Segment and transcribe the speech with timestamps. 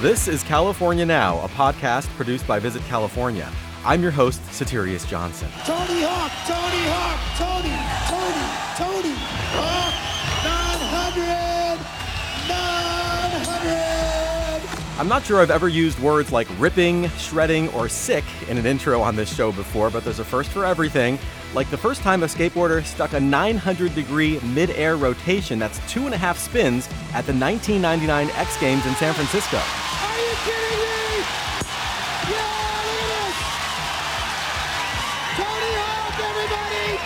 [0.00, 3.46] This is California Now, a podcast produced by Visit California.
[3.84, 5.50] I'm your host, Soterios Johnson.
[5.66, 7.76] Tony Hawk, Tony Hawk, Tony,
[8.08, 8.48] Tony,
[8.80, 9.12] Tony
[9.52, 9.92] Hawk,
[10.42, 11.76] 900,
[12.48, 14.98] 900.
[14.98, 19.02] I'm not sure I've ever used words like ripping, shredding, or sick in an intro
[19.02, 21.18] on this show before, but there's a first for everything.
[21.52, 26.06] Like the first time a skateboarder stuck a 900 degree mid air rotation, that's two
[26.06, 29.60] and a half spins, at the 1999 X Games in San Francisco.
[30.44, 31.24] Kidding me?
[32.32, 33.36] Yeah, look at this.
[35.36, 36.96] Tony Hawk, everybody.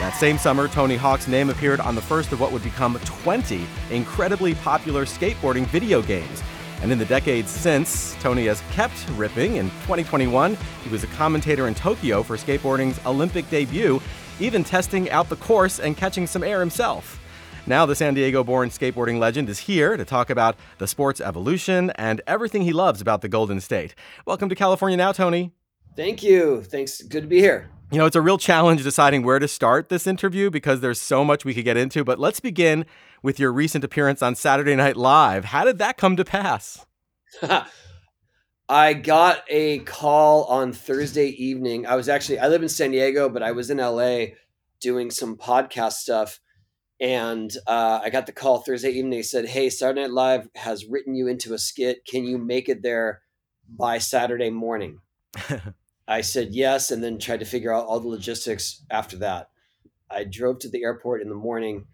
[0.00, 3.64] That same summer, Tony Hawk's name appeared on the first of what would become 20
[3.90, 6.42] incredibly popular skateboarding video games.
[6.82, 9.56] And in the decades since, Tony has kept ripping.
[9.56, 14.02] In 2021, he was a commentator in Tokyo for skateboarding's Olympic debut,
[14.40, 17.20] even testing out the course and catching some air himself.
[17.66, 21.88] Now, the San Diego born skateboarding legend is here to talk about the sport's evolution
[21.92, 23.94] and everything he loves about the Golden State.
[24.26, 25.50] Welcome to California Now, Tony.
[25.96, 26.62] Thank you.
[26.62, 27.00] Thanks.
[27.00, 27.70] Good to be here.
[27.90, 31.24] You know, it's a real challenge deciding where to start this interview because there's so
[31.24, 32.84] much we could get into, but let's begin
[33.22, 35.46] with your recent appearance on Saturday Night Live.
[35.46, 36.84] How did that come to pass?
[38.68, 41.86] I got a call on Thursday evening.
[41.86, 44.26] I was actually, I live in San Diego, but I was in LA
[44.80, 46.40] doing some podcast stuff.
[47.00, 49.10] And uh, I got the call Thursday evening.
[49.10, 52.06] They said, Hey, Saturday Night Live has written you into a skit.
[52.06, 53.22] Can you make it there
[53.68, 55.00] by Saturday morning?
[56.08, 59.48] I said yes, and then tried to figure out all the logistics after that.
[60.10, 61.86] I drove to the airport in the morning,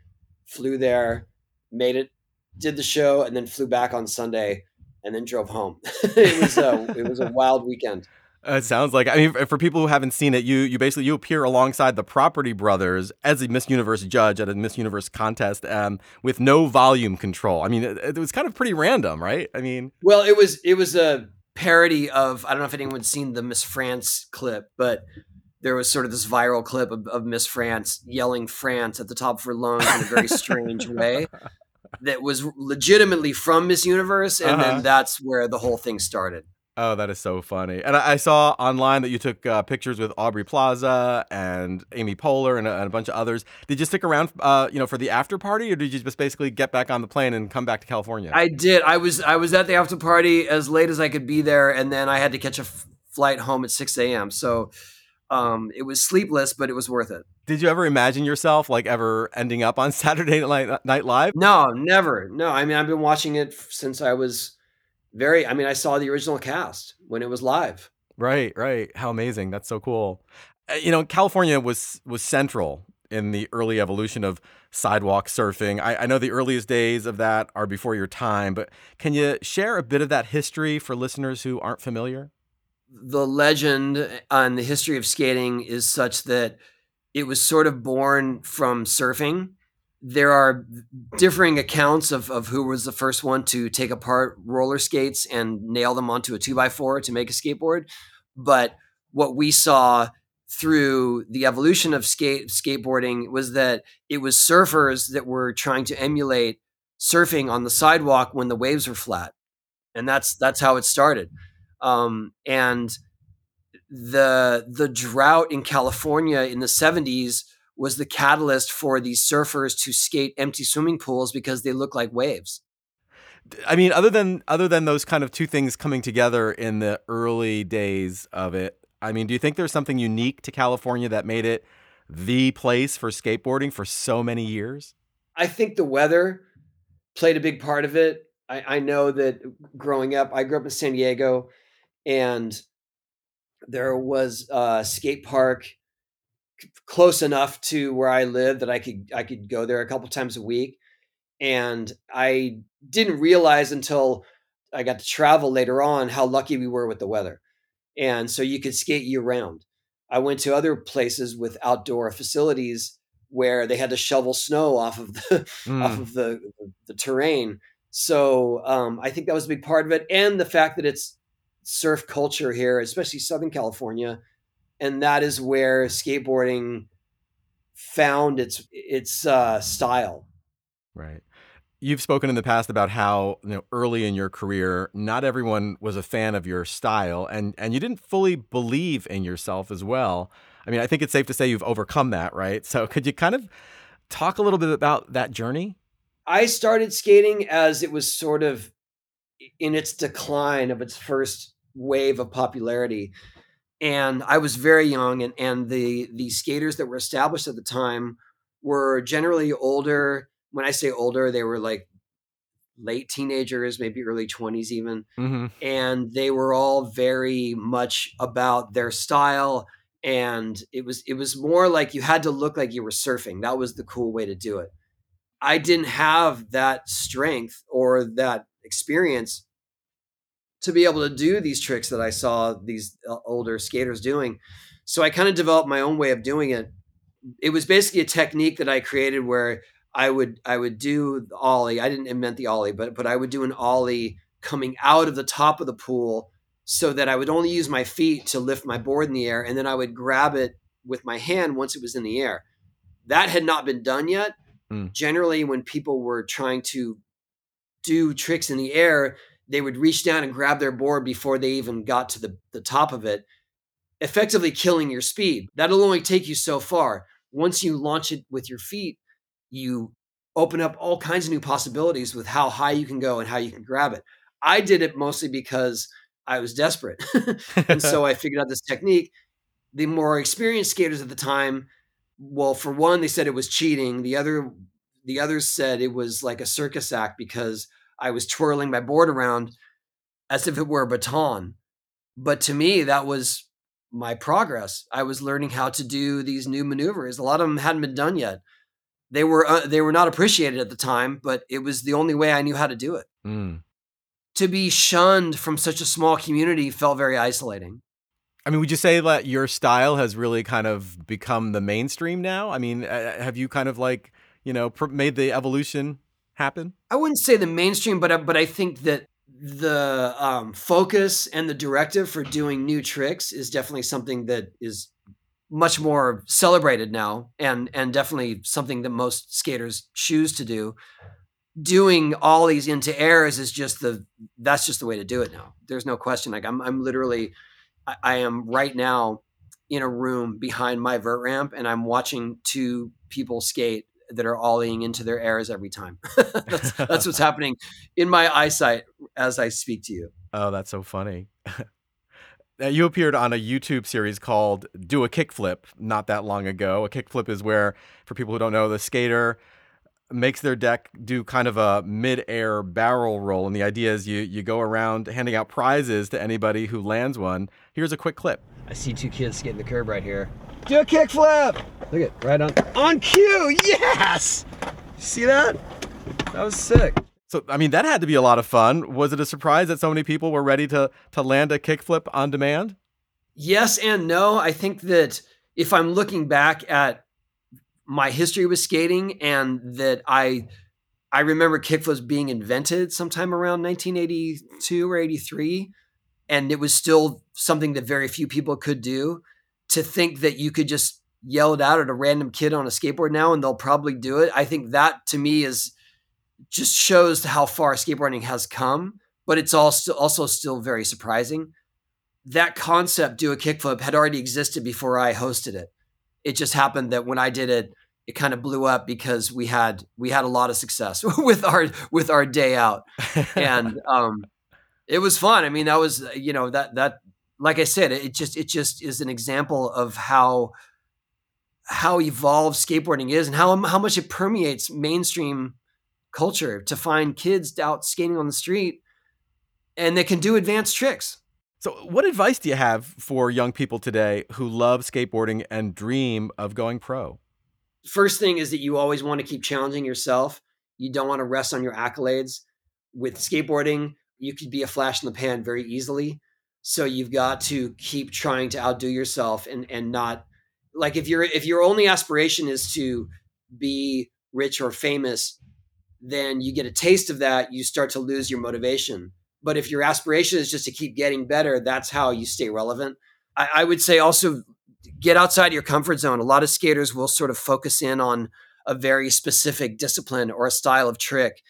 [0.46, 1.26] flew there,
[1.70, 2.10] made it,
[2.58, 4.64] did the show, and then flew back on Sunday,
[5.04, 5.78] and then drove home.
[6.02, 8.08] it was a it was a wild weekend.
[8.46, 11.04] Uh, It sounds like I mean, for people who haven't seen it, you you basically
[11.04, 15.08] you appear alongside the Property Brothers as a Miss Universe judge at a Miss Universe
[15.08, 17.62] contest, um, with no volume control.
[17.62, 19.48] I mean, it, it was kind of pretty random, right?
[19.54, 23.08] I mean, Well, it was it was a parody of I don't know if anyone's
[23.10, 25.04] seen the Miss France clip, but
[25.62, 29.14] there was sort of this viral clip of, of Miss France yelling France at the
[29.14, 31.26] top of her lungs in a very strange way
[32.00, 34.62] that was legitimately from Miss Universe, and Uh-huh.
[34.62, 36.44] then that's where the whole thing started.
[36.80, 37.82] Oh, that is so funny.
[37.84, 42.16] And I, I saw online that you took uh, pictures with Aubrey Plaza and Amy
[42.16, 43.44] Poehler and a, and a bunch of others.
[43.68, 46.16] Did you stick around, uh, you know, for the after party, or did you just
[46.16, 48.30] basically get back on the plane and come back to California?
[48.34, 48.82] I did.
[48.82, 51.70] I was I was at the after party as late as I could be there,
[51.70, 54.30] and then I had to catch a f- flight home at six a.m.
[54.30, 54.70] So
[55.30, 57.24] um, it was sleepless, but it was worth it.
[57.46, 61.34] did you ever imagine yourself like ever ending up on Saturday Night, Night Live?
[61.36, 62.28] No, never.
[62.32, 64.56] No, I mean I've been watching it since I was
[65.12, 65.46] very.
[65.46, 67.90] I mean I saw the original cast when it was live.
[68.16, 68.90] Right, right.
[68.96, 69.50] How amazing.
[69.50, 70.22] That's so cool.
[70.68, 74.40] Uh, You know, California was was central in the early evolution of
[74.70, 75.80] sidewalk surfing.
[75.80, 79.36] I, I know the earliest days of that are before your time, but can you
[79.42, 82.30] share a bit of that history for listeners who aren't familiar?
[82.92, 86.58] The legend on the history of skating is such that
[87.14, 89.50] it was sort of born from surfing.
[90.02, 90.66] There are
[91.18, 95.62] differing accounts of, of who was the first one to take apart roller skates and
[95.62, 97.84] nail them onto a two by four to make a skateboard.
[98.36, 98.76] But
[99.12, 100.08] what we saw
[100.50, 106.00] through the evolution of skate skateboarding was that it was surfers that were trying to
[106.00, 106.60] emulate
[106.98, 109.32] surfing on the sidewalk when the waves were flat.
[109.94, 111.30] And that's that's how it started.
[111.80, 112.90] Um, and
[113.90, 117.44] the the drought in California in the 70s
[117.80, 122.12] was the catalyst for these surfers to skate empty swimming pools because they look like
[122.12, 122.60] waves.
[123.66, 127.00] I mean, other than other than those kind of two things coming together in the
[127.08, 131.24] early days of it, I mean, do you think there's something unique to California that
[131.24, 131.64] made it
[132.06, 134.94] the place for skateboarding for so many years?
[135.34, 136.42] I think the weather
[137.16, 138.24] played a big part of it.
[138.46, 139.40] I, I know that
[139.78, 141.48] growing up, I grew up in San Diego,
[142.04, 142.60] and
[143.66, 145.66] there was a skate park
[146.86, 150.08] close enough to where I live that I could I could go there a couple
[150.08, 150.78] times a week,
[151.40, 152.58] and I
[152.88, 154.24] didn't realize until
[154.72, 157.40] I got to travel later on how lucky we were with the weather,
[157.96, 159.64] and so you could skate year round.
[160.10, 162.98] I went to other places with outdoor facilities
[163.28, 165.82] where they had to shovel snow off of the Mm.
[165.84, 166.40] off of the
[166.86, 167.60] the terrain.
[167.90, 170.86] So um, I think that was a big part of it, and the fact that
[170.86, 171.16] it's
[171.62, 174.18] surf culture here, especially Southern California,
[174.80, 176.86] and that is where skateboarding
[177.74, 180.26] found its its uh, style.
[180.94, 181.22] Right.
[181.82, 185.76] You've spoken in the past about how, you know, early in your career, not everyone
[185.80, 189.82] was a fan of your style and and you didn't fully believe in yourself as
[189.82, 190.30] well.
[190.66, 192.66] I mean, I think it's safe to say you've overcome that, right?
[192.66, 193.48] So could you kind of
[194.10, 195.76] talk a little bit about that journey?
[196.26, 198.70] I started skating as it was sort of
[199.58, 203.12] in its decline of its first wave of popularity.
[203.80, 207.62] And I was very young, and, and the the skaters that were established at the
[207.62, 208.18] time
[208.62, 210.28] were generally older.
[210.52, 211.88] When I say older, they were like
[212.82, 215.04] late teenagers, maybe early 20s even.
[215.18, 215.46] Mm-hmm.
[215.62, 219.66] And they were all very much about their style
[220.02, 223.42] and it was it was more like you had to look like you were surfing.
[223.42, 224.70] That was the cool way to do it.
[225.42, 229.46] I didn't have that strength or that experience
[230.62, 234.38] to be able to do these tricks that I saw these uh, older skaters doing.
[234.84, 236.70] So I kind of developed my own way of doing it.
[237.40, 239.62] It was basically a technique that I created where
[239.94, 241.80] I would I would do the ollie.
[241.80, 245.16] I didn't invent the ollie, but but I would do an ollie coming out of
[245.16, 246.30] the top of the pool
[246.64, 249.42] so that I would only use my feet to lift my board in the air
[249.42, 250.54] and then I would grab it
[250.86, 252.44] with my hand once it was in the air.
[253.06, 254.34] That had not been done yet.
[254.72, 254.92] Mm.
[254.92, 256.98] Generally when people were trying to
[257.82, 259.16] do tricks in the air,
[259.50, 262.60] they would reach down and grab their board before they even got to the, the
[262.60, 263.26] top of it,
[264.00, 265.48] effectively killing your speed.
[265.56, 267.04] That'll only take you so far.
[267.32, 268.96] Once you launch it with your feet,
[269.50, 269.92] you
[270.36, 273.38] open up all kinds of new possibilities with how high you can go and how
[273.38, 274.04] you can grab it.
[274.40, 275.88] I did it mostly because
[276.28, 277.02] I was desperate.
[277.68, 279.10] and so I figured out this technique.
[279.74, 281.66] The more experienced skaters at the time,
[282.20, 284.02] well, for one, they said it was cheating.
[284.02, 284.52] The other
[285.04, 287.66] the others said it was like a circus act because
[288.00, 289.52] I was twirling my board around
[290.28, 291.54] as if it were a baton.
[292.16, 293.46] But to me, that was
[293.92, 294.86] my progress.
[294.92, 297.18] I was learning how to do these new maneuvers.
[297.18, 298.40] A lot of them hadn't been done yet
[299.10, 302.14] they were uh, they were not appreciated at the time, but it was the only
[302.14, 303.06] way I knew how to do it.
[303.26, 303.62] Mm.
[304.36, 307.82] To be shunned from such a small community felt very isolating.
[308.46, 312.22] I mean, would you say that your style has really kind of become the mainstream
[312.22, 312.50] now?
[312.50, 314.12] I mean, uh, have you kind of like
[314.44, 315.98] you know made the evolution
[316.40, 316.72] happen?
[316.90, 319.06] I wouldn't say the mainstream, but but I think that
[319.40, 324.88] the um, focus and the directive for doing new tricks is definitely something that is
[325.50, 330.74] much more celebrated now and and definitely something that most skaters choose to do.
[331.60, 334.06] Doing all these into airs is just the
[334.38, 335.54] that's just the way to do it now.
[335.68, 336.32] There's no question.
[336.32, 337.32] Like i'm, I'm literally
[337.86, 339.22] I, I am right now
[339.68, 344.36] in a room behind my vert ramp and i'm watching two people skate that are
[344.36, 347.56] ollieing into their airs every time that's, that's what's happening
[347.96, 348.84] in my eyesight
[349.16, 351.28] as i speak to you Oh, that's so funny.
[352.58, 356.84] Now, you appeared on a YouTube series called Do a Kickflip not that long ago.
[356.84, 357.74] A kickflip is where,
[358.04, 359.38] for people who don't know, the skater
[360.12, 364.20] makes their deck do kind of a mid-air barrel roll and the idea is you
[364.20, 367.48] you go around handing out prizes to anybody who lands one.
[367.72, 368.42] Here's a quick clip.
[368.70, 370.30] I see two kids skating the curb right here
[370.66, 371.62] do a kickflip
[371.92, 374.44] look at right on on cue yes
[374.98, 375.56] see that
[376.32, 376.96] that was sick
[377.28, 378.92] So I mean that had to be a lot of fun.
[378.92, 382.08] Was it a surprise that so many people were ready to to land a kickflip
[382.12, 382.74] on demand?
[383.36, 384.36] Yes and no.
[384.36, 385.22] I think that
[385.54, 387.04] if I'm looking back at
[387.86, 390.48] my history with skating and that I
[391.12, 395.70] I remember kickflips being invented sometime around 1982 or 83
[396.30, 399.20] and it was still something that very few people could do
[399.68, 402.70] to think that you could just yell it out at a random kid on a
[402.70, 404.30] skateboard now and they'll probably do it.
[404.34, 405.72] I think that to me is
[406.48, 411.52] just shows how far skateboarding has come, but it's also also still very surprising.
[412.24, 415.68] That concept, do a kickflip, had already existed before I hosted it.
[416.22, 417.72] It just happened that when I did it,
[418.06, 421.44] it kind of blew up because we had we had a lot of success with
[421.44, 422.84] our with our day out,
[423.34, 424.22] and um,
[424.90, 425.44] it was fun.
[425.44, 427.00] I mean, that was you know that that
[427.38, 430.50] like I said, it just it just is an example of how
[431.64, 435.54] how evolved skateboarding is and how how much it permeates mainstream
[436.12, 438.82] culture to find kids out skating on the street
[439.76, 441.18] and they can do advanced tricks.
[441.60, 446.30] So, what advice do you have for young people today who love skateboarding and dream
[446.36, 447.20] of going pro?
[447.86, 450.40] First thing is that you always want to keep challenging yourself.
[450.78, 452.40] You don't want to rest on your accolades.
[452.92, 456.20] With skateboarding, you could be a flash in the pan very easily.
[456.62, 460.26] So you've got to keep trying to outdo yourself and and not
[460.74, 463.08] like if your if your only aspiration is to
[463.56, 465.40] be rich or famous,
[466.00, 469.12] then you get a taste of that, you start to lose your motivation.
[469.42, 472.98] But if your aspiration is just to keep getting better, that's how you stay relevant.
[473.36, 474.42] I, I would say also
[475.00, 476.20] get outside your comfort zone.
[476.20, 478.28] A lot of skaters will sort of focus in on
[478.66, 481.42] a very specific discipline or a style of trick.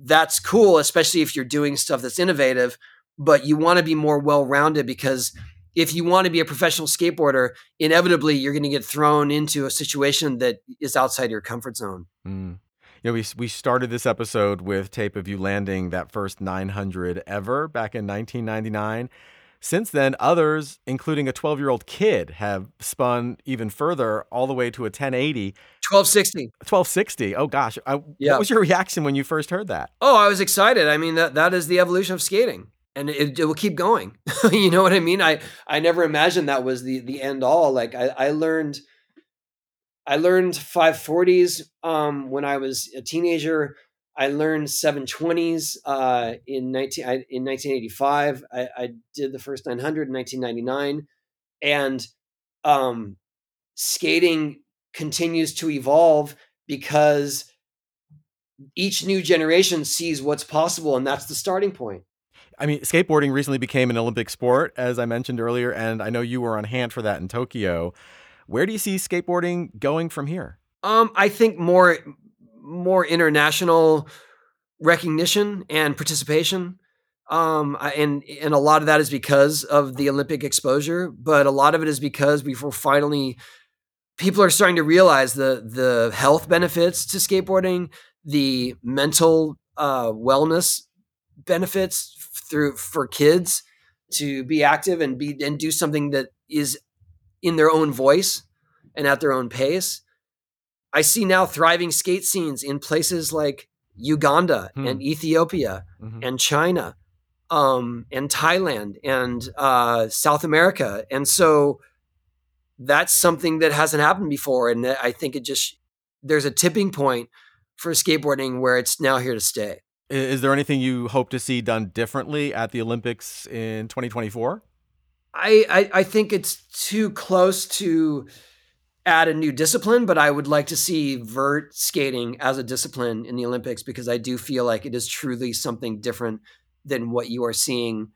[0.00, 2.78] That's cool, especially if you're doing stuff that's innovative,
[3.18, 5.32] but you want to be more well rounded because
[5.74, 9.66] if you want to be a professional skateboarder, inevitably you're going to get thrown into
[9.66, 12.06] a situation that is outside your comfort zone.
[12.26, 12.58] Mm.
[13.02, 17.22] You know, we we started this episode with tape of you landing that first 900
[17.26, 19.08] ever back in 1999.
[19.60, 24.54] Since then, others, including a 12 year old kid, have spun even further all the
[24.54, 25.54] way to a 1080.
[25.90, 26.52] 1260.
[26.68, 27.36] 1260.
[27.36, 27.78] Oh, gosh.
[27.86, 28.32] I, Yeah.
[28.32, 29.90] What was your reaction when you first heard that?
[30.00, 30.86] Oh, I was excited.
[30.86, 34.18] I mean, that that is the evolution of skating, and it, it will keep going.
[34.52, 35.22] you know what I mean?
[35.22, 37.72] I I never imagined that was the the end all.
[37.72, 38.80] Like I I learned,
[40.06, 43.76] I learned five forties um, when I was a teenager.
[44.16, 48.44] I learned seven twenties uh, in nineteen I, in nineteen eighty five.
[48.52, 51.06] I, I did the first nine hundred in nineteen ninety nine,
[51.62, 52.06] and
[52.64, 53.16] um,
[53.74, 54.60] skating
[54.94, 57.44] continues to evolve because
[58.74, 62.02] each new generation sees what's possible and that's the starting point
[62.60, 66.22] I mean, skateboarding recently became an Olympic sport, as I mentioned earlier, and I know
[66.22, 67.94] you were on hand for that in Tokyo.
[68.48, 70.58] Where do you see skateboarding going from here?
[70.82, 71.98] um i think more
[72.60, 74.08] more international
[74.80, 76.78] recognition and participation
[77.30, 81.50] um and and a lot of that is because of the olympic exposure but a
[81.50, 83.36] lot of it is because we were finally
[84.18, 87.88] people are starting to realize the the health benefits to skateboarding
[88.24, 90.82] the mental uh wellness
[91.36, 92.14] benefits
[92.50, 93.62] through for kids
[94.12, 96.78] to be active and be and do something that is
[97.42, 98.42] in their own voice
[98.94, 100.02] and at their own pace.
[100.92, 104.86] I see now thriving skate scenes in places like Uganda Hmm.
[104.86, 106.26] and Ethiopia Mhm.
[106.26, 106.96] and China
[107.50, 111.04] um, and Thailand and uh, South America.
[111.10, 111.80] And so
[112.78, 114.70] that's something that hasn't happened before.
[114.70, 115.76] And I think it just,
[116.22, 117.28] there's a tipping point
[117.76, 119.80] for skateboarding where it's now here to stay.
[120.10, 124.62] Is there anything you hope to see done differently at the Olympics in 2024?
[125.34, 128.26] I, I I think it's too close to
[129.04, 133.24] add a new discipline, but I would like to see vert skating as a discipline
[133.24, 136.40] in the Olympics because I do feel like it is truly something different
[136.84, 138.08] than what you are seeing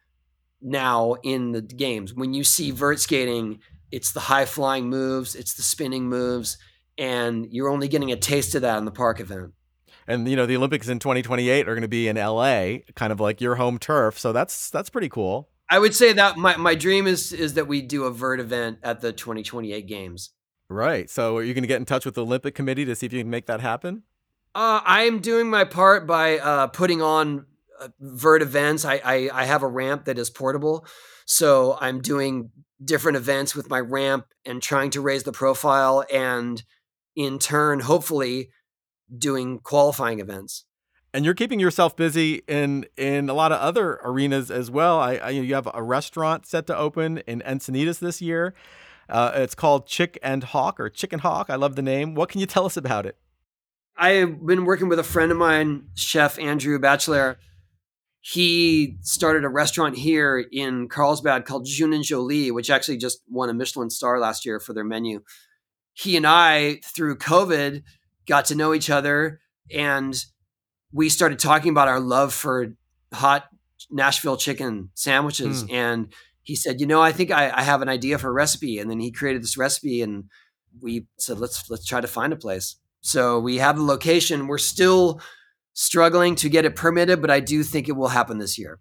[0.60, 2.14] now in the games.
[2.14, 3.60] When you see vert skating,
[3.92, 6.56] it's the high flying moves, it's the spinning moves,
[6.98, 9.52] and you're only getting a taste of that in the park event.
[10.08, 13.20] And you know, the Olympics in 2028 are going to be in LA, kind of
[13.20, 14.18] like your home turf.
[14.18, 15.50] So that's that's pretty cool.
[15.70, 18.78] I would say that my, my dream is is that we do a vert event
[18.82, 20.30] at the 2028 games.
[20.68, 21.08] Right.
[21.08, 23.12] So are you going to get in touch with the Olympic Committee to see if
[23.12, 24.02] you can make that happen?
[24.54, 27.46] Uh, I am doing my part by uh, putting on
[27.80, 28.84] uh, vert events.
[28.84, 30.86] I, I I have a ramp that is portable,
[31.26, 32.50] so I'm doing
[32.84, 36.62] different events with my ramp and trying to raise the profile, and
[37.14, 38.50] in turn, hopefully,
[39.16, 40.64] doing qualifying events.
[41.14, 44.98] And you're keeping yourself busy in in a lot of other arenas as well.
[44.98, 48.54] I, I you have a restaurant set to open in Encinitas this year.
[49.10, 51.50] Uh, it's called Chick and Hawk or Chicken Hawk.
[51.50, 52.14] I love the name.
[52.14, 53.18] What can you tell us about it?
[53.94, 57.36] I've been working with a friend of mine, Chef Andrew Bachelier.
[58.24, 63.50] He started a restaurant here in Carlsbad called Jeune and Jolie, which actually just won
[63.50, 65.22] a Michelin star last year for their menu.
[65.92, 67.82] He and I, through COVID,
[68.26, 70.24] got to know each other and
[70.92, 72.74] we started talking about our love for
[73.12, 73.44] hot
[73.90, 75.62] Nashville chicken sandwiches.
[75.62, 75.74] Hmm.
[75.74, 76.12] And
[76.42, 78.78] he said, You know, I think I, I have an idea for a recipe.
[78.78, 80.24] And then he created this recipe and
[80.80, 82.76] we said, Let's let's try to find a place.
[83.00, 84.46] So we have the location.
[84.46, 85.20] We're still
[85.74, 88.78] struggling to get it permitted, but I do think it will happen this year.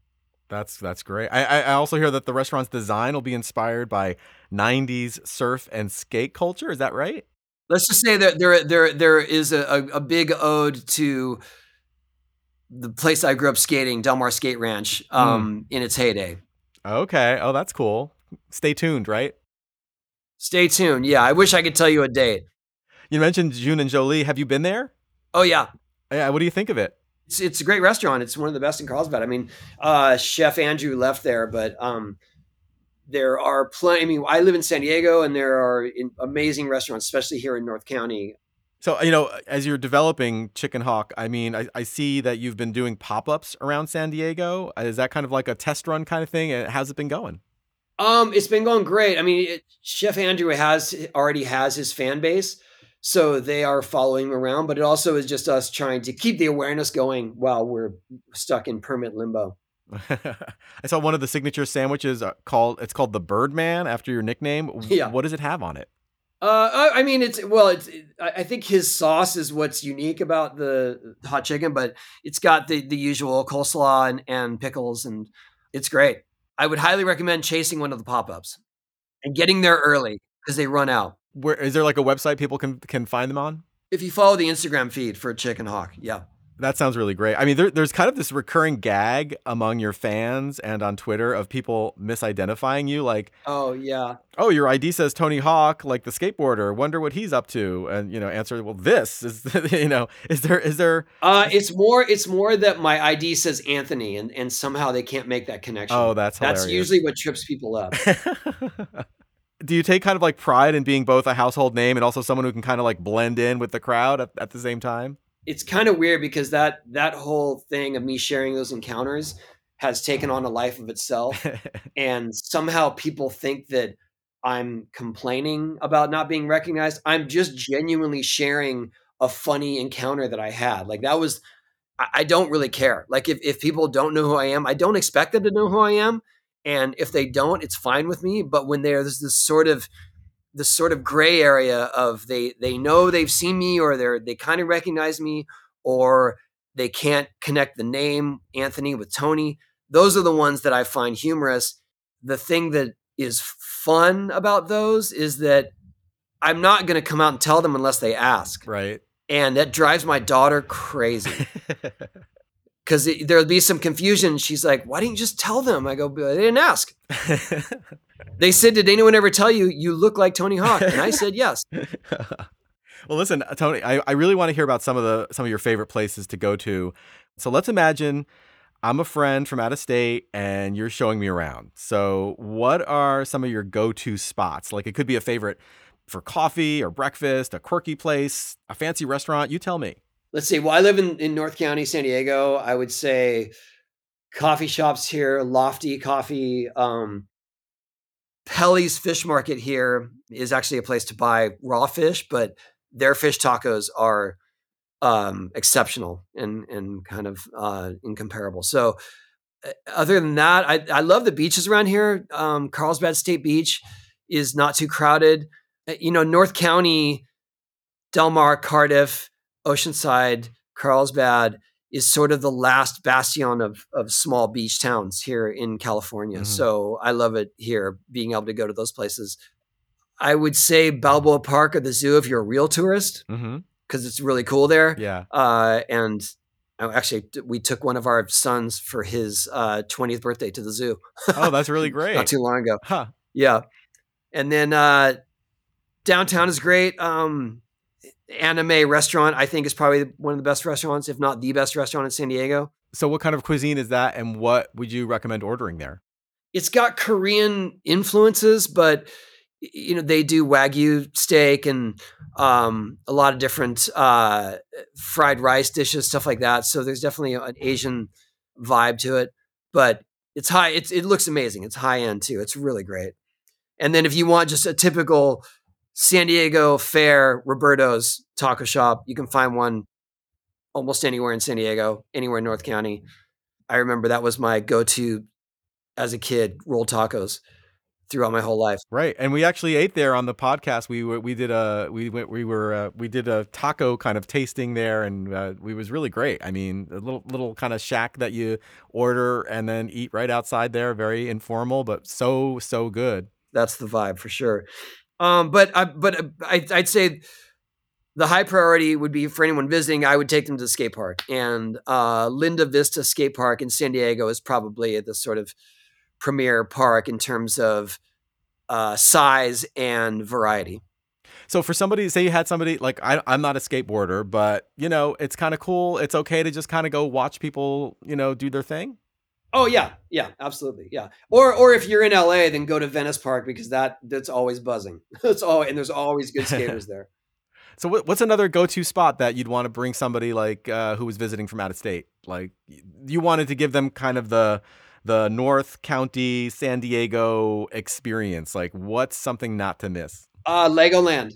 [0.50, 1.29] That's that's great.
[1.29, 4.17] I, I also hear that the restaurant's design will be inspired by
[4.51, 6.69] '90s surf and skate culture.
[6.69, 7.25] Is that right?
[7.69, 11.39] Let's just say that there there there is a, a, big ode to
[12.69, 16.39] the place I grew up skating, Del Mar Skate Ranch, um, in its heyday.
[16.86, 17.39] Okay.
[17.41, 18.13] Oh, that's cool.
[18.50, 19.07] Stay tuned.
[19.07, 19.36] Right.
[20.38, 21.05] Stay tuned.
[21.05, 22.43] Yeah, I wish I could tell you a date.
[23.10, 24.24] You mentioned Jeune and Jolie.
[24.24, 24.91] Have you been there?
[25.33, 25.67] Oh yeah,
[26.12, 26.30] Yeah.
[26.30, 26.96] What do you think of it?
[27.32, 28.22] it's, it's a great restaurant.
[28.22, 29.24] It's one of the best in Carlsbad.
[29.24, 29.50] I mean,
[29.80, 32.18] uh, Chef Andrew left there, but um,
[33.08, 34.01] there are plenty.
[34.01, 37.56] I mean, I live in San Diego, and there are in, amazing restaurants, especially here
[37.56, 38.36] in North County.
[38.82, 42.58] So, you know, as you're developing Chicken Hawk, I mean, I, I see that you've
[42.58, 44.72] been doing pop ups around San Diego.
[44.75, 46.51] Is that kind of like a test run kind of thing?
[46.51, 47.39] And how's it been going?
[48.00, 49.20] Um, it's been going great.
[49.20, 52.60] I mean, it, Chef Andrew has already has his fan base,
[53.01, 54.67] so they are following around.
[54.67, 57.93] But it also is just us trying to keep the awareness going while we're
[58.34, 59.58] stuck in permit limbo.
[60.10, 64.22] I saw one of the signature sandwiches uh, called, it's called the Birdman after your
[64.22, 64.72] nickname.
[64.88, 65.10] Yeah.
[65.10, 65.89] What does it have on it?
[66.41, 67.88] Uh, I I mean, it's well, it's.
[68.20, 71.93] I I think his sauce is what's unique about the hot chicken, but
[72.24, 75.29] it's got the the usual coleslaw and, and pickles, and
[75.72, 76.24] it's great.
[76.58, 78.58] I would highly recommend chasing one of the pop ups
[79.24, 81.17] and getting there early because they run out.
[81.33, 83.63] Where is there like a website people can can find them on?
[83.89, 86.21] If you follow the Instagram feed for Chicken Hawk, yeah.
[86.61, 87.35] That sounds really great.
[87.35, 91.33] I mean, there, there's kind of this recurring gag among your fans and on Twitter
[91.33, 96.11] of people misidentifying you, like, "Oh yeah, oh your ID says Tony Hawk, like the
[96.11, 96.75] skateboarder.
[96.75, 100.41] Wonder what he's up to." And you know, answer, "Well, this is you know, is
[100.41, 104.53] there is there?" Uh, it's more it's more that my ID says Anthony, and and
[104.53, 105.97] somehow they can't make that connection.
[105.97, 106.61] Oh, that's hilarious.
[106.61, 107.95] that's usually what trips people up.
[109.63, 112.22] Do you take kind of like pride in being both a household name and also
[112.22, 114.80] someone who can kind of like blend in with the crowd at, at the same
[114.80, 115.18] time?
[115.46, 119.36] it's kind of weird because that that whole thing of me sharing those encounters
[119.77, 121.46] has taken on a life of itself
[121.98, 123.96] and somehow people think that
[124.44, 127.01] i'm complaining about not being recognized.
[127.06, 130.88] I'm just genuinely sharing a funny encounter that i had.
[130.88, 131.41] Like that was
[132.00, 133.06] i, I don't really care.
[133.10, 135.70] Like if, if people don't know who i am i don't expect them to know
[135.70, 136.22] who i am
[136.65, 139.88] and if they don't it's fine with me but when there's this sort of
[140.53, 144.36] this sort of gray area of they they know they've seen me or they're they
[144.36, 145.46] kind of recognize me
[145.84, 146.38] or
[146.75, 149.60] they can't connect the name Anthony with Tony.
[149.89, 151.82] Those are the ones that I find humorous.
[152.24, 155.70] The thing that is fun about those is that
[156.41, 158.65] I'm not going to come out and tell them unless they ask.
[158.65, 159.01] Right.
[159.27, 161.48] And that drives my daughter crazy.
[162.91, 164.38] Because there'll be some confusion.
[164.38, 165.88] She's like, why didn't you just tell them?
[165.88, 166.93] I go, they didn't ask.
[168.38, 171.36] They said, "Did anyone ever tell you you look like Tony Hawk?" And I said,
[171.36, 175.27] "Yes." well, listen, uh, Tony, I, I really want to hear about some of the
[175.31, 176.93] some of your favorite places to go to.
[177.38, 178.25] So let's imagine
[178.83, 181.71] I'm a friend from out of state and you're showing me around.
[181.75, 184.74] So, what are some of your go-to spots?
[184.74, 185.60] Like it could be a favorite
[186.07, 189.51] for coffee or breakfast, a quirky place, a fancy restaurant.
[189.51, 189.98] You tell me.
[190.33, 190.59] Let's see.
[190.59, 192.55] Well, I live in, in North County, San Diego.
[192.55, 193.51] I would say
[194.33, 197.27] coffee shops here, Lofty Coffee, um,
[198.45, 202.57] Pelly's Fish Market here is actually a place to buy raw fish, but
[202.91, 204.38] their fish tacos are
[205.01, 208.63] um, exceptional and and kind of uh, incomparable.
[208.63, 208.98] So,
[209.65, 212.25] uh, other than that, I, I love the beaches around here.
[212.31, 213.81] Um, Carlsbad State Beach
[214.29, 215.46] is not too crowded.
[215.87, 217.25] Uh, you know, North County,
[218.11, 219.30] Del Mar, Cardiff,
[219.65, 221.59] Oceanside, Carlsbad
[221.91, 226.37] is sort of the last bastion of of small beach towns here in California.
[226.37, 226.45] Mm-hmm.
[226.45, 229.37] So I love it here, being able to go to those places.
[230.19, 233.57] I would say Balboa Park or the zoo if you're a real tourist, because mm-hmm.
[233.91, 234.95] it's really cool there.
[235.00, 235.25] Yeah.
[235.31, 236.21] Uh, and
[236.79, 240.71] oh, actually, we took one of our sons for his uh, 20th birthday to the
[240.71, 241.00] zoo.
[241.35, 242.15] oh, that's really great.
[242.15, 242.77] Not too long ago.
[242.83, 243.07] Huh.
[243.33, 243.61] Yeah.
[244.31, 245.15] And then uh,
[246.05, 247.00] downtown is great.
[247.00, 247.63] Um,
[248.39, 251.75] Animae restaurant i think is probably one of the best restaurants if not the best
[251.75, 252.72] restaurant in san diego.
[252.94, 256.01] So what kind of cuisine is that and what would you recommend ordering there?
[256.53, 259.07] It's got korean influences but
[259.61, 262.00] you know they do wagyu steak and
[262.37, 264.57] um, a lot of different uh,
[264.98, 266.65] fried rice dishes stuff like that.
[266.65, 268.09] So there's definitely an asian
[268.59, 269.31] vibe to it
[269.74, 270.01] but
[270.35, 271.63] it's high it's, it looks amazing.
[271.63, 272.39] It's high end too.
[272.39, 273.13] It's really great.
[273.79, 275.44] And then if you want just a typical
[275.94, 279.04] San Diego Fare Roberto's taco shop.
[279.08, 279.84] You can find one
[280.74, 283.04] almost anywhere in San Diego, anywhere in North County.
[283.70, 285.24] I remember that was my go-to
[285.98, 287.40] as a kid, roll tacos
[288.10, 288.80] throughout my whole life.
[288.92, 290.90] Right, and we actually ate there on the podcast.
[290.90, 294.18] We were, we did a we went we were uh, we did a taco kind
[294.18, 296.44] of tasting there, and uh, it was really great.
[296.44, 298.58] I mean, a little little kind of shack that you
[298.90, 300.94] order and then eat right outside there.
[300.94, 303.27] Very informal, but so so good.
[303.54, 304.66] That's the vibe for sure.
[305.22, 307.22] Um, but I, but uh, I, I'd say
[308.16, 310.03] the high priority would be for anyone visiting.
[310.03, 313.70] I would take them to the skate park, and uh, Linda Vista Skate Park in
[313.70, 315.53] San Diego is probably the sort of
[316.20, 318.00] premier park in terms of
[318.68, 320.81] uh, size and variety.
[321.46, 324.90] So for somebody, say you had somebody like I, I'm not a skateboarder, but you
[324.90, 326.00] know it's kind of cool.
[326.00, 328.98] It's okay to just kind of go watch people, you know, do their thing.
[329.53, 331.09] Oh yeah, yeah, absolutely, yeah.
[331.29, 334.59] Or or if you're in LA, then go to Venice Park because that that's always
[334.59, 335.01] buzzing.
[335.24, 337.09] it's all and there's always good skaters there.
[337.77, 341.18] So what's another go-to spot that you'd want to bring somebody like uh, who was
[341.18, 342.05] visiting from out of state?
[342.27, 342.51] Like
[343.07, 344.61] you wanted to give them kind of the
[345.03, 348.53] the North County San Diego experience.
[348.53, 350.27] Like what's something not to miss?
[350.46, 351.33] Uh, Legoland.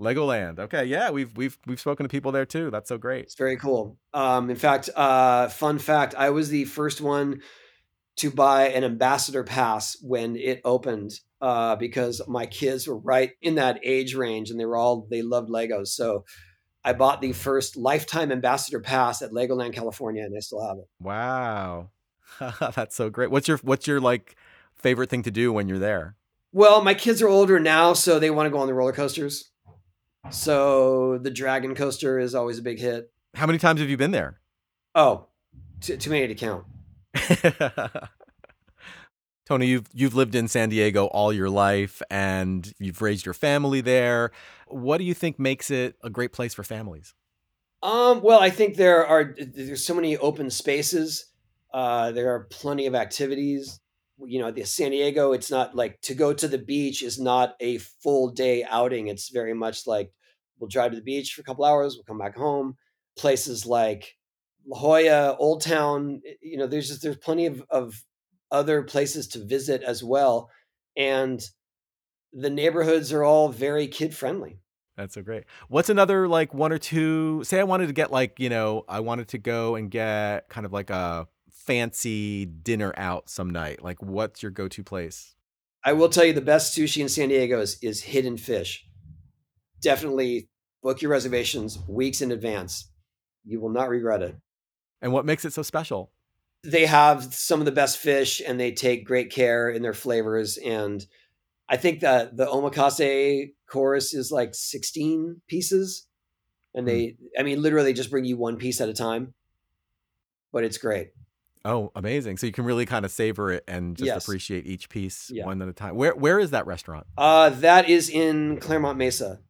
[0.00, 0.58] Legoland.
[0.58, 2.70] Okay, yeah, we've we've we've spoken to people there too.
[2.70, 3.24] That's so great.
[3.24, 3.98] It's very cool.
[4.12, 7.40] Um, in fact, uh, fun fact: I was the first one
[8.16, 13.54] to buy an ambassador pass when it opened uh, because my kids were right in
[13.56, 15.88] that age range and they were all they loved Legos.
[15.88, 16.24] So
[16.84, 20.88] I bought the first lifetime ambassador pass at Legoland, California, and I still have it.
[21.00, 21.90] Wow,
[22.74, 23.30] that's so great.
[23.30, 24.36] What's your what's your like
[24.74, 26.16] favorite thing to do when you're there?
[26.52, 29.51] Well, my kids are older now, so they want to go on the roller coasters.
[30.30, 33.10] So the Dragon Coaster is always a big hit.
[33.34, 34.40] How many times have you been there?
[34.94, 35.26] Oh,
[35.80, 36.64] too, too many to count.
[39.46, 43.80] Tony, you've you've lived in San Diego all your life and you've raised your family
[43.80, 44.30] there.
[44.68, 47.14] What do you think makes it a great place for families?
[47.82, 51.26] Um, well, I think there are there's so many open spaces.
[51.74, 53.80] Uh, there are plenty of activities.
[54.26, 57.54] You know, the San Diego, it's not like to go to the beach is not
[57.60, 59.08] a full day outing.
[59.08, 60.12] It's very much like
[60.58, 62.76] we'll drive to the beach for a couple hours, we'll come back home.
[63.16, 64.16] Places like
[64.66, 68.02] La Jolla, Old Town, you know, there's just there's plenty of, of
[68.50, 70.50] other places to visit as well.
[70.96, 71.42] And
[72.32, 74.58] the neighborhoods are all very kid friendly.
[74.96, 75.44] That's so great.
[75.68, 77.42] What's another like one or two?
[77.44, 80.66] Say I wanted to get like, you know, I wanted to go and get kind
[80.66, 81.26] of like a
[81.66, 83.82] fancy dinner out some night.
[83.82, 85.34] Like, what's your go to place?
[85.84, 88.86] I will tell you the best sushi in San Diego is, is Hidden Fish.
[89.80, 90.48] Definitely
[90.82, 92.90] book your reservations weeks in advance.
[93.44, 94.36] You will not regret it.
[95.00, 96.12] And what makes it so special?
[96.64, 100.56] they have some of the best fish and they take great care in their flavors
[100.58, 101.04] and
[101.68, 106.06] i think that the omakase course is like 16 pieces
[106.74, 107.16] and they mm.
[107.38, 109.34] i mean literally just bring you one piece at a time
[110.52, 111.08] but it's great
[111.64, 114.24] oh amazing so you can really kind of savor it and just yes.
[114.24, 115.44] appreciate each piece yeah.
[115.44, 119.40] one at a time where where is that restaurant uh that is in Clairemont mesa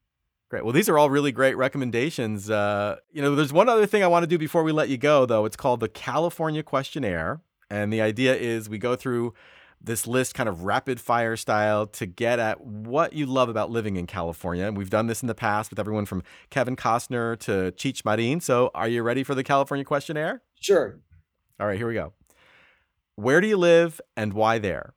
[0.52, 0.64] Great.
[0.64, 2.50] Well, these are all really great recommendations.
[2.50, 4.98] Uh, you know, there's one other thing I want to do before we let you
[4.98, 5.46] go, though.
[5.46, 7.40] It's called the California Questionnaire.
[7.70, 9.32] And the idea is we go through
[9.80, 13.96] this list kind of rapid fire style to get at what you love about living
[13.96, 14.66] in California.
[14.66, 18.40] And we've done this in the past with everyone from Kevin Costner to Cheech Marin.
[18.40, 20.42] So are you ready for the California Questionnaire?
[20.60, 21.00] Sure.
[21.62, 22.12] All right, here we go.
[23.14, 24.94] Where do you live and why there?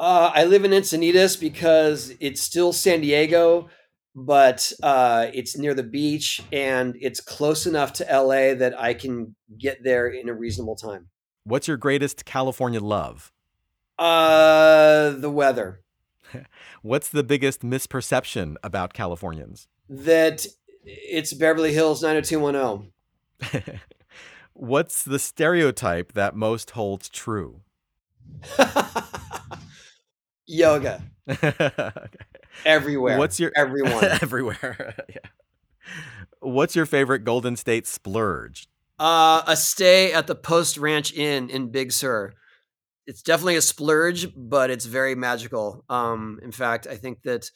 [0.00, 3.68] Uh, I live in Encinitas because it's still San Diego,
[4.16, 9.36] but uh, it's near the beach and it's close enough to LA that I can
[9.60, 11.06] get there in a reasonable time.
[11.44, 13.30] What's your greatest California love?
[13.96, 15.82] Uh, the weather.
[16.82, 19.68] What's the biggest misperception about Californians?
[19.88, 20.48] That
[20.82, 23.80] it's Beverly Hills 90210.
[24.58, 27.60] What's the stereotype that most holds true?
[30.48, 31.00] Yoga.
[32.64, 33.18] Everywhere.
[33.18, 34.96] What's your everyone everywhere?
[35.08, 35.30] yeah.
[36.40, 38.66] What's your favorite Golden State splurge?
[38.98, 42.32] Uh, a stay at the Post Ranch Inn in Big Sur.
[43.06, 45.84] It's definitely a splurge, but it's very magical.
[45.88, 47.48] Um, in fact, I think that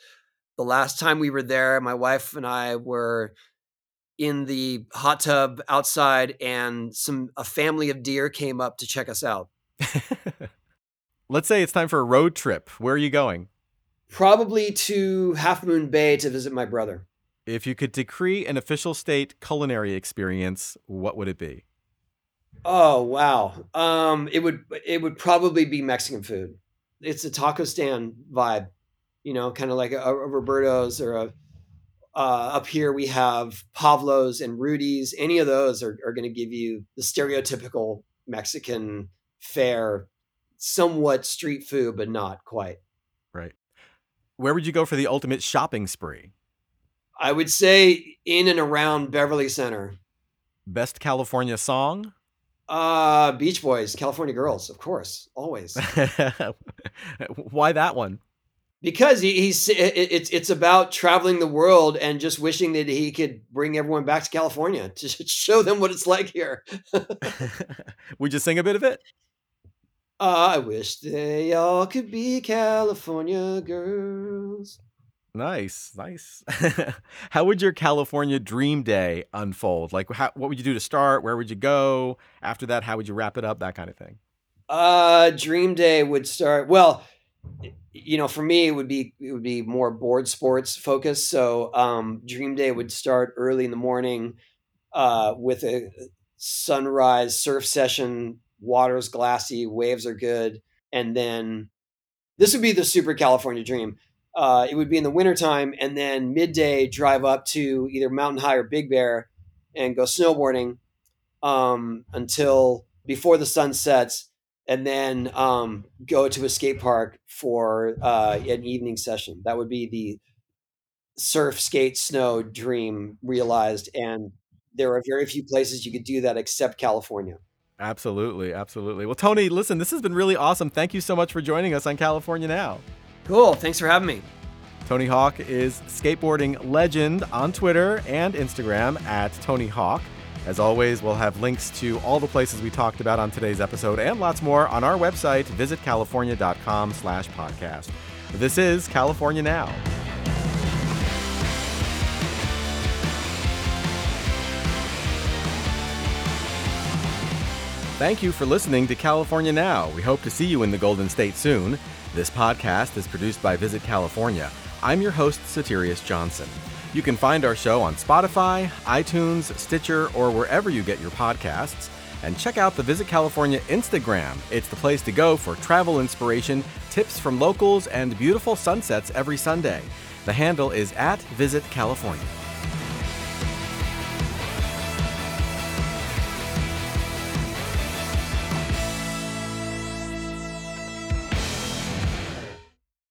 [0.56, 3.34] the last time we were there, my wife and I were
[4.18, 9.08] in the hot tub outside, and some a family of deer came up to check
[9.08, 9.48] us out.
[11.28, 12.68] Let's say it's time for a road trip.
[12.78, 13.48] Where are you going?
[14.08, 17.06] Probably to Half Moon Bay to visit my brother.
[17.46, 21.64] If you could decree an official state culinary experience, what would it be?
[22.64, 23.64] Oh wow.
[23.74, 26.58] Um it would it would probably be Mexican food.
[27.00, 28.68] It's a taco stand vibe,
[29.24, 31.32] you know, kind of like a, a Roberto's or a
[32.14, 35.14] uh, up here we have Pablo's and Rudy's.
[35.16, 39.08] Any of those are, are going to give you the stereotypical Mexican
[39.40, 40.06] fare,
[40.58, 42.78] somewhat street food, but not quite.
[43.32, 43.52] Right.
[44.36, 46.32] Where would you go for the ultimate shopping spree?
[47.18, 49.94] I would say in and around Beverly Center.
[50.66, 52.12] Best California song?
[52.68, 55.76] Uh, Beach Boys, California Girls, of course, always.
[57.36, 58.20] Why that one?
[58.82, 63.42] Because he, he's it's it's about traveling the world and just wishing that he could
[63.52, 66.64] bring everyone back to California to show them what it's like here.
[68.18, 69.00] Would you sing a bit of it?
[70.18, 74.78] I wish they all could be California girls.
[75.34, 76.44] Nice, nice.
[77.30, 79.92] how would your California dream day unfold?
[79.92, 81.22] Like, how, what would you do to start?
[81.22, 82.18] Where would you go?
[82.42, 83.60] After that, how would you wrap it up?
[83.60, 84.18] That kind of thing.
[84.68, 86.68] Uh, dream day would start.
[86.68, 87.02] Well,
[87.92, 91.28] you know, for me, it would be it would be more board sports focused.
[91.28, 94.34] So, um, dream day would start early in the morning,
[94.92, 95.90] uh, with a
[96.36, 101.70] sunrise surf session water's glassy, waves are good, and then
[102.38, 103.98] this would be the super California dream.
[104.34, 108.40] Uh, it would be in the wintertime, and then midday drive up to either Mountain
[108.42, 109.28] High or Big Bear
[109.76, 110.78] and go snowboarding
[111.42, 114.30] um, until before the sun sets,
[114.68, 119.42] and then um, go to a skate park for uh, an evening session.
[119.44, 120.18] That would be the
[121.18, 123.90] surf, skate, snow dream realized.
[123.94, 124.32] And
[124.74, 127.36] there are very few places you could do that except California.
[127.80, 129.06] Absolutely, absolutely.
[129.06, 130.70] Well, Tony, listen, this has been really awesome.
[130.70, 132.78] Thank you so much for joining us on California Now.
[133.24, 133.54] Cool.
[133.54, 134.22] Thanks for having me.
[134.86, 140.02] Tony Hawk is skateboarding legend on Twitter and Instagram at Tony Hawk.
[140.46, 143.98] As always, we'll have links to all the places we talked about on today's episode
[143.98, 147.90] and lots more on our website, visitcalifornia.com slash podcast.
[148.32, 149.72] This is California Now.
[157.98, 159.88] Thank you for listening to California Now.
[159.90, 161.78] We hope to see you in the Golden State soon.
[162.16, 164.50] This podcast is produced by Visit California.
[164.82, 166.48] I'm your host, Soterios Johnson.
[166.94, 171.88] You can find our show on Spotify, iTunes, Stitcher, or wherever you get your podcasts.
[172.22, 174.36] And check out the Visit California Instagram.
[174.52, 179.36] It's the place to go for travel inspiration, tips from locals, and beautiful sunsets every
[179.36, 179.82] Sunday.
[180.26, 182.24] The handle is at Visit California.